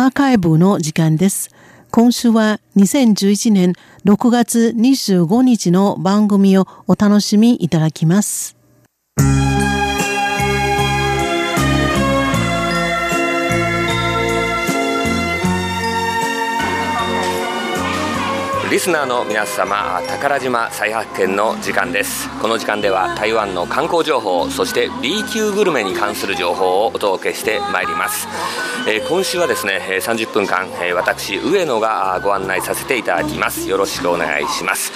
[0.00, 1.50] アーカイブの時間です。
[1.90, 3.72] 今週は2011年
[4.04, 8.56] 6月25日の番組をお楽しみいただきます。
[18.70, 22.28] リスナーの皆様宝島再発見の時間です。
[22.42, 28.28] この時間では台湾の観光情報そして B 級グルメに関する情報をお届けしてまいります、
[28.86, 33.68] えー、今週はですね30分間、え、私上野がご案内させていただきます。
[33.70, 34.92] よろしくお願いします、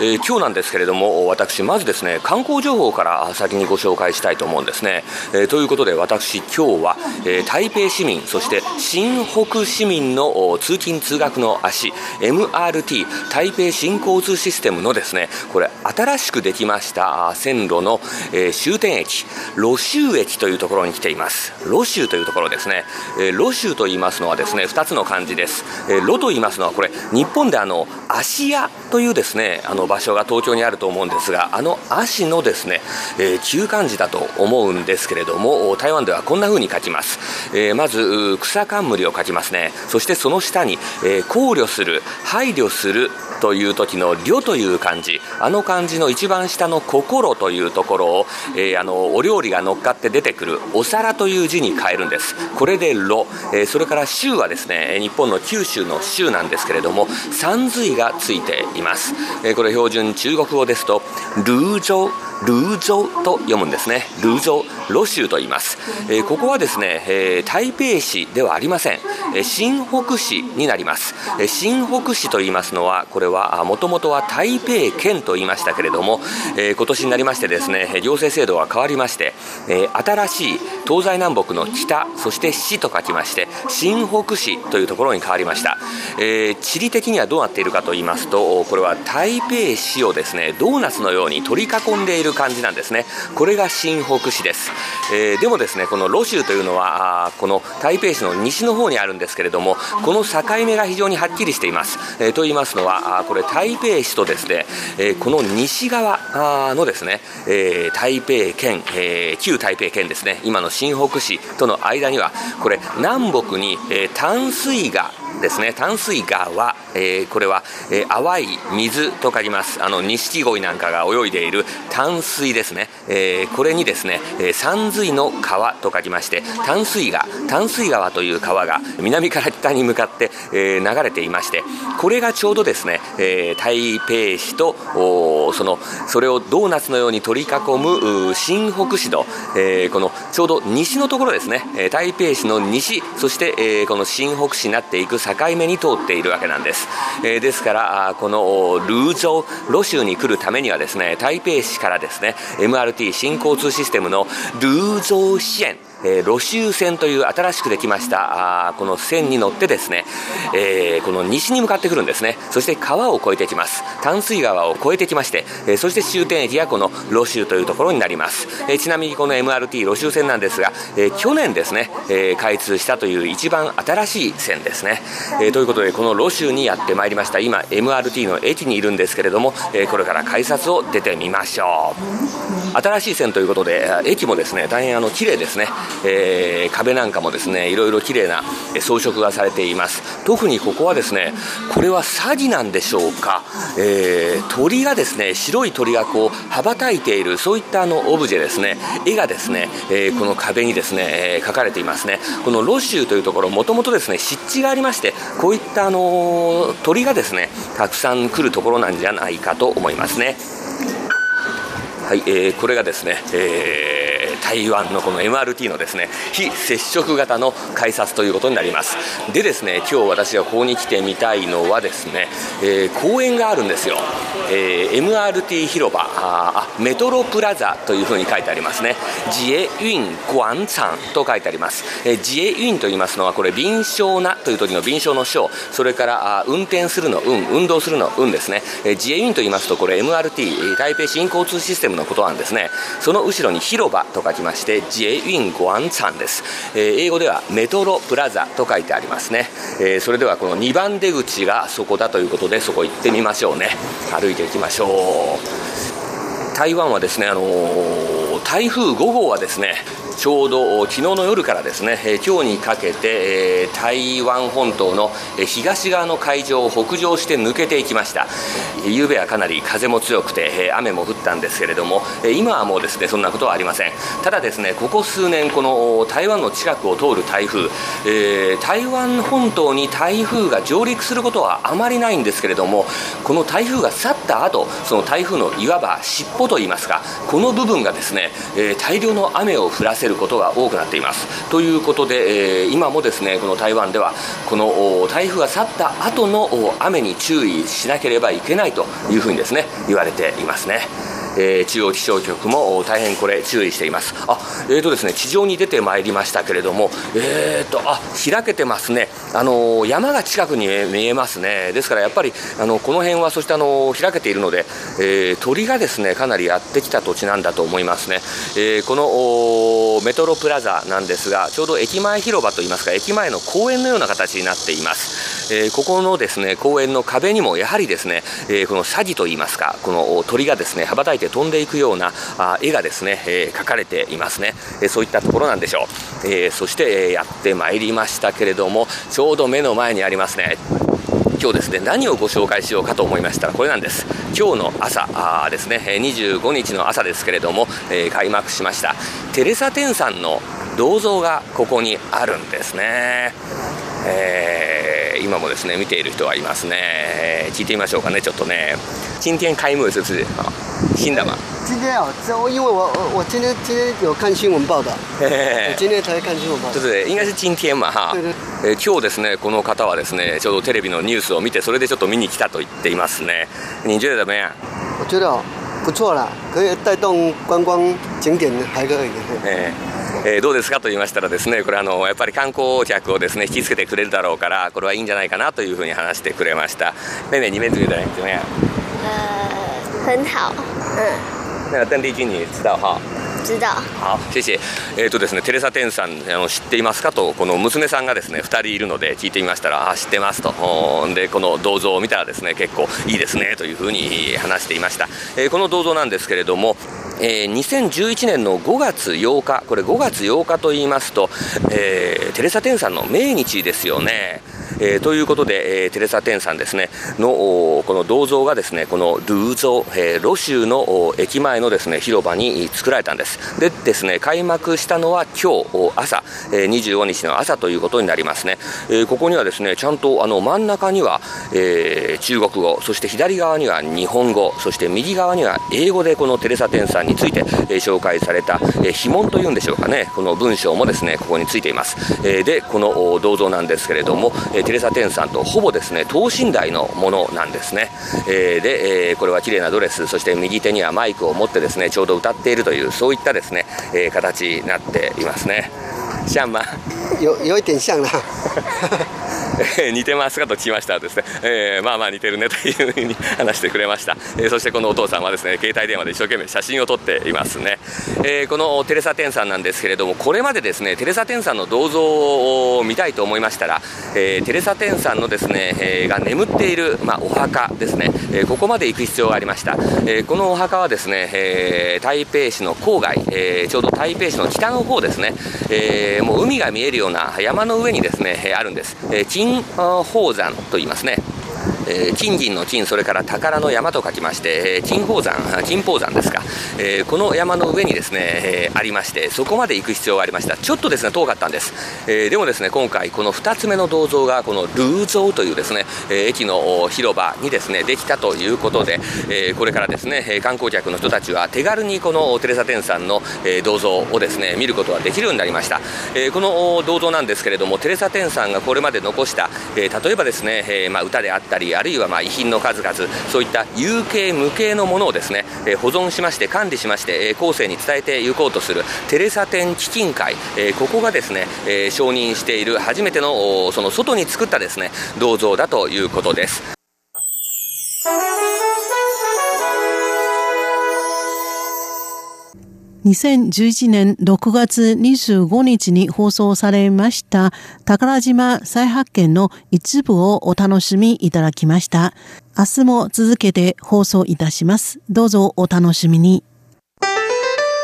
[0.00, 18.00] えー、今日なんですけれども私まずですね観光情報から先にご紹介したいと思うんですね、えということで私今日は、え台北市民そして新北市民の通勤通学の足 MRT 台北新交通システムのですねこれ新しくできました線路の、
[18.32, 19.24] えー、終点駅
[19.56, 21.52] ロシュー駅というところに来ています。
[21.68, 22.84] ロシューというところですね、
[23.18, 32.80] えー、ロシューと言いますのはですね2つの漢字です、えー、ロと言いますのはこれ日本であの芦屋というですねあの場所が東京にあると思うんですがあの足のですね、
[33.18, 37.18] えー、旧漢字だと思うんですけれども台湾ではこんな風に書きます、
[37.56, 39.72] えー、まず草冠を書きますね。
[39.88, 43.03] そしてその下に、えー、考慮する配慮する
[43.40, 45.20] という時の「りょ」という漢字。
[45.40, 52.34] あの漢字の一番下の「心」というところを、えー、あのお料理が乗っかって出てくる「お皿」という字に変えるんです。
[52.56, 61.02] これで「ろ」えー、それから「州」はですね日本の九州の州なんですけれども三髄がついています、えー、これ標準中国語ですと
[61.38, 62.06] 「ルージョ
[62.46, 64.02] ルージョと読むんですね。
[64.22, 65.78] ルージョロ州と言います、
[66.10, 68.98] えー、ここはですね、えー、台北市ではありません、
[69.34, 76.20] えー、新北市になります、えー、新北市と言いますのはこれはもともとは台北県と言いましたけれども、
[76.58, 79.32] えー、今年になりましてですね行政制度が変わりまして、
[79.68, 85.78] えー、新しい東西南北の北そして市と書きまして新北市というところに変わりました、
[86.18, 93.06] えー、地理的にはどうなっているかと言いますとこれは台北市をですねドーナツのように取り囲んでいる感じなんですね。
[93.34, 94.70] これが新北市です。
[95.12, 104.66] えー、でもですねこのロ州というのはこの台北市の西の方にあるんですけれどもこの境目が非常にはっきりしています、えー、と言いますのはこれ台北市とですね、
[104.98, 112.32] えー、この西側のですね、えー、台北県、えー、旧台北県ですね今の新北市との間には
[112.62, 115.72] これ南北に、えー、淡水河ですね。
[115.72, 119.82] 淡水川、えー、これは、えー、淡い水と書きます。
[119.82, 131.62] あの錦鯉なんかが泳いでいる淡水ですね、えー、これにですね、え、山水の川と書きまして淡水川淡水川という川が南から北に向かって、え、流れていまして
[132.00, 134.74] これがちょうどですね、え、台北市と
[135.52, 135.78] その
[136.08, 139.26] それをドーナツのように取り囲む新北市と、
[139.56, 141.62] え、このちょうど西のところですね。
[141.90, 146.88] 台北市の西そして、え、この新北市になっていく境目に通っているわけなんです、
[147.24, 154.26] えー、ですからこのルーゾーロ州に来るためにはですね台北市からですね MRT 新交通システムの
[154.60, 160.04] ルーゾー支援えー、ロシュー線という新しくできましたあこの線に乗ってですね、
[160.54, 162.36] えー、この西に向かってくるんですね。
[162.50, 163.82] そして川を越えてきます。
[164.02, 175.00] 淡水川を越えてきまして、えー、そして終点駅がこのロシューというところになります、えー、ちなみにこの MRT ロシュー線なんですが、え、去年ですね、え、開通したという一番新しい線ですね、
[175.40, 177.38] え、ということでこのロシューにやってまいりました。
[177.38, 182.74] 今 MRT の駅にいるんですけれども、え、これから改札を出てみましょう。
[182.74, 185.68] 新しい線ということで駅もですね大変あの綺麗ですね。
[186.04, 188.42] えー、壁なんかもですねいろいろ綺麗な
[188.80, 190.24] 装飾がされています。
[190.24, 191.32] 特にここはですね
[191.72, 193.42] これは詐欺なんでしょうか、
[193.78, 198.76] えー、鳥がですね白い鳥がこう羽ばたいているそういったあのオブジェですね
[199.06, 202.18] 絵がですね、えー、この壁にですね、えー、描かれていますね。
[202.44, 210.36] このロシューというところもともとですね湿地がありましてこういったあの鳥がですねたくさん来るところなんじゃないかと思いますね。
[212.06, 213.93] はい、えー、これがですね、えー
[214.44, 218.96] 台湾のこの MRT のですね非接触型の改札ということになります。
[219.32, 222.28] でですね今日私がここに来てみたいのはですね、
[222.62, 223.96] えー、公園があるんですよ、
[224.50, 228.96] えー、MRT 広場あメトロプラザというふうに書いてありますね。
[229.26, 242.70] 自衛運广場と書いてあります、えー、自衛運と言いますのはこれ臨床なという時の臨床の章それからあ運転するの運運動するの運ですね、えー、自衛運と言いますとこれ MRT 台北新交通システムのことなんですね。
[243.00, 246.42] その後ろに広場と書きましてジェイウィンゴアンツァンです、
[246.74, 249.48] えー、英語ではメトロプラザと書いてありますね、
[249.80, 253.70] えー、それではこの2番出口がそこだということでそこ行ってみましょうね。
[254.24, 254.86] 歩いていきましょ
[255.36, 256.56] う。
[256.56, 259.76] 台湾はですねあのー台風5号はですね
[260.16, 265.10] ちょうど昨日の夜からですね、今日にかけて、台湾本島の
[265.46, 268.26] 東側の海上を北上して抜けていきました。
[268.86, 272.02] 夕べはかなり風も強くて雨も降ったんですけれども
[272.36, 273.92] 今はもうですねそんなことはありません。
[274.22, 277.68] ただですねここ数年この台湾の近くを通る台風、
[278.60, 282.84] 台湾本島に台風が上陸することはあまりないんですけれども
[283.24, 288.30] この台風が去った後その台風のいわば尻尾といいますかこの部分がですね、
[288.78, 294.12] 大量の雨を降らせせることが多くなっていますということで、えー、今もですねこの台湾では
[294.46, 301.13] この台風が去った後の雨に注意しなければいけないというふうにですね言われていますね。
[301.36, 304.14] えー、中央気象局も大変これ注意しています。
[304.28, 304.38] あ
[304.68, 308.00] えーとですね地上に出てまいりましたけれどもえーとあ
[308.30, 309.08] 開けてますね。
[309.34, 311.72] あの山が近くに見えますね。
[311.72, 314.64] ですからやっぱりあのこの辺はそしてあの開けているので、
[315.00, 318.16] えー、鳥がですねかなりやってきた土地なんだと思いますね、
[318.56, 325.33] えー、このメトロプラザなんですがちょうど駅前広場といいますか駅前の公園のような形になっています。
[325.50, 335.86] え、ここのですね公園の壁にもやはりですね、え、この詐欺といいますかこの鳥がですね羽ばたいて飛んでいくようなあ絵がですね、え、描かれていますね、えそういったところなんでしょ
[336.24, 340.56] う、えそして、えやってまいりましたけれどもちょうど目の前にありますね。
[341.40, 344.06] 今日ですね何をご紹介しようかと思いましたらこれなんです。
[344.38, 348.94] 今日の朝あですね25日の朝ですけれども、えー、開幕しました。
[349.34, 350.40] テレサ・テンさんの
[350.76, 353.32] 銅像がここにあるんですね、
[354.06, 354.63] えー、
[355.24, 358.76] 今もですね見ている人がいますねえー聞いてみましょうかねちょっとね
[359.20, 360.24] 今天開幕是不是
[360.96, 361.36] 新的吗
[361.66, 362.06] 今天啊，
[362.38, 366.78] 我因为我我今天今天有看新闻报道我，今天才看新闻报道。
[366.78, 368.14] 对应该是今天嘛哈。
[368.62, 373.48] えー、今日ですねこの方はですねちょうどテレビのニュースを見てそれでちょっと見に来たと言っていますね。
[373.86, 374.50] 你觉得怎么样？
[375.00, 375.40] 我觉得
[375.84, 377.80] 不错啦，可以带动观光
[378.20, 379.08] 景点还可以。
[379.46, 379.93] えー
[380.26, 386.94] えー、どうですかと言いましたらですねこれあのやっぱり観光客をですね引きつけてくれるだろうからこれはいいんじゃないかなというふうに話してくれました。
[387.30, 388.40] 妹妹，你们觉得怎么样？
[389.04, 390.54] 呃，很好。
[390.96, 391.70] 嗯。
[391.70, 392.98] 那个邓丽君你知道哈？
[393.44, 393.66] 知道。
[394.00, 394.58] 好、谢謝。
[394.96, 400.54] えっ、ー、とですね、テレサテンさんあの知っていますかとこの娘さんがですね2人いるので聞いてみましたらあ知ってますと。
[401.14, 405.08] でこの銅像を見たらですね結構いいですねというふうに話していました。
[405.36, 406.76] えー、この銅像なんですけれども。
[407.20, 411.30] えー、2011年の5月8日、これ5月8日と言いますと、
[411.70, 414.42] えー、テレサ・テンさんの命日ですよね。
[414.80, 423.60] えー、ということで、えー、テレサ・テンさんですねのこの銅像がですねこのルーゾ、えー、ロ州の駅前のですね広場に作られたんです。
[423.60, 426.22] でですね開幕したのは今日朝、
[426.52, 428.58] えー、25日の朝ということになりますね、
[428.88, 431.20] えー、ここにはですねちゃんとあの真ん中には、
[431.54, 440.08] えー、中国語そして左側には日本語そして右側には英語でこのテレサ・テンさんについて、えー、紹介された、えー、碑文というんでしょうかね。
[440.14, 441.96] この文章もですねここについています、
[442.26, 447.90] えー、でこの銅像なんですけれども、えテレサ・テンさんとほぼですね等身大のものなんですね、
[448.28, 455.70] えー、で、えー、これは綺麗なドレスそして右手にはマイクを持ってですねちょうど歌っているというそういったですね、えー、形になっていますね。
[456.26, 456.60] 像吗
[457.20, 457.96] 有有一点像
[459.58, 467.78] 啦 似てますかと聞きましたらですね、えー、まあまあ似てるねというふうに話してくれました、えー、そしてこのお父さんはですね携帯電話で一生懸命写真を撮っていますね、
[468.24, 472.02] え、このテレサ・テンさんなんですけれどもこれまでですねテレサ・テンさんの銅像
[472.78, 473.80] を見たいと思いましたら、
[474.14, 479.76] え、テレサ・テンさんのですね、え、が眠っている、まあ、お墓ですね、え、ここまで行く必要がありました、
[480.06, 485.34] え、このお墓はですね、え、台北市の郊外、え、ちょうど台北市の北の方ですね、
[485.70, 491.18] え、もう海が見えるような山の上にですね、あるんです、えー、金宝山と言いますね。
[491.86, 496.42] えー、金銀の金、それから宝の山と書きまして、えー、金宝山、金宝山ですか、
[496.78, 500.56] えー、この山の上にですね、えー、ありまして、そこまで行く必要がありました。
[500.56, 501.72] ちょっとですね、遠かったんです。
[502.06, 515.80] えー、でもですね、今回、この2つ目の銅像が、このルーゾーというですね、えー、駅の広場にですね、できたということで、えー、これからですね、観光客の人たちは手軽にこのテレサ・テンさんの、え、銅像をですね、見ることができるようになりました。
[516.14, 522.94] えー、この銅像なんですけれども、テレサ・テンさんがこれまで残した、えー、例えばですね、えーまあ、歌であったり、あるいはま遺品の数々
[523.30, 536.73] そういった有形無形のものをですね、え保存しまして管理しまして、え後世に伝えていこうとするテレサ展基金会、えここがですね、え承認している初めてのその外に作ったですね銅像だということです。
[543.04, 547.52] 2011年6月25日に放送されました
[547.84, 552.14] 宝島再発見の一部をお楽しみいただきました。
[552.56, 555.00] 明日も続けて放送いたします。
[555.10, 556.44] どうぞお楽しみに。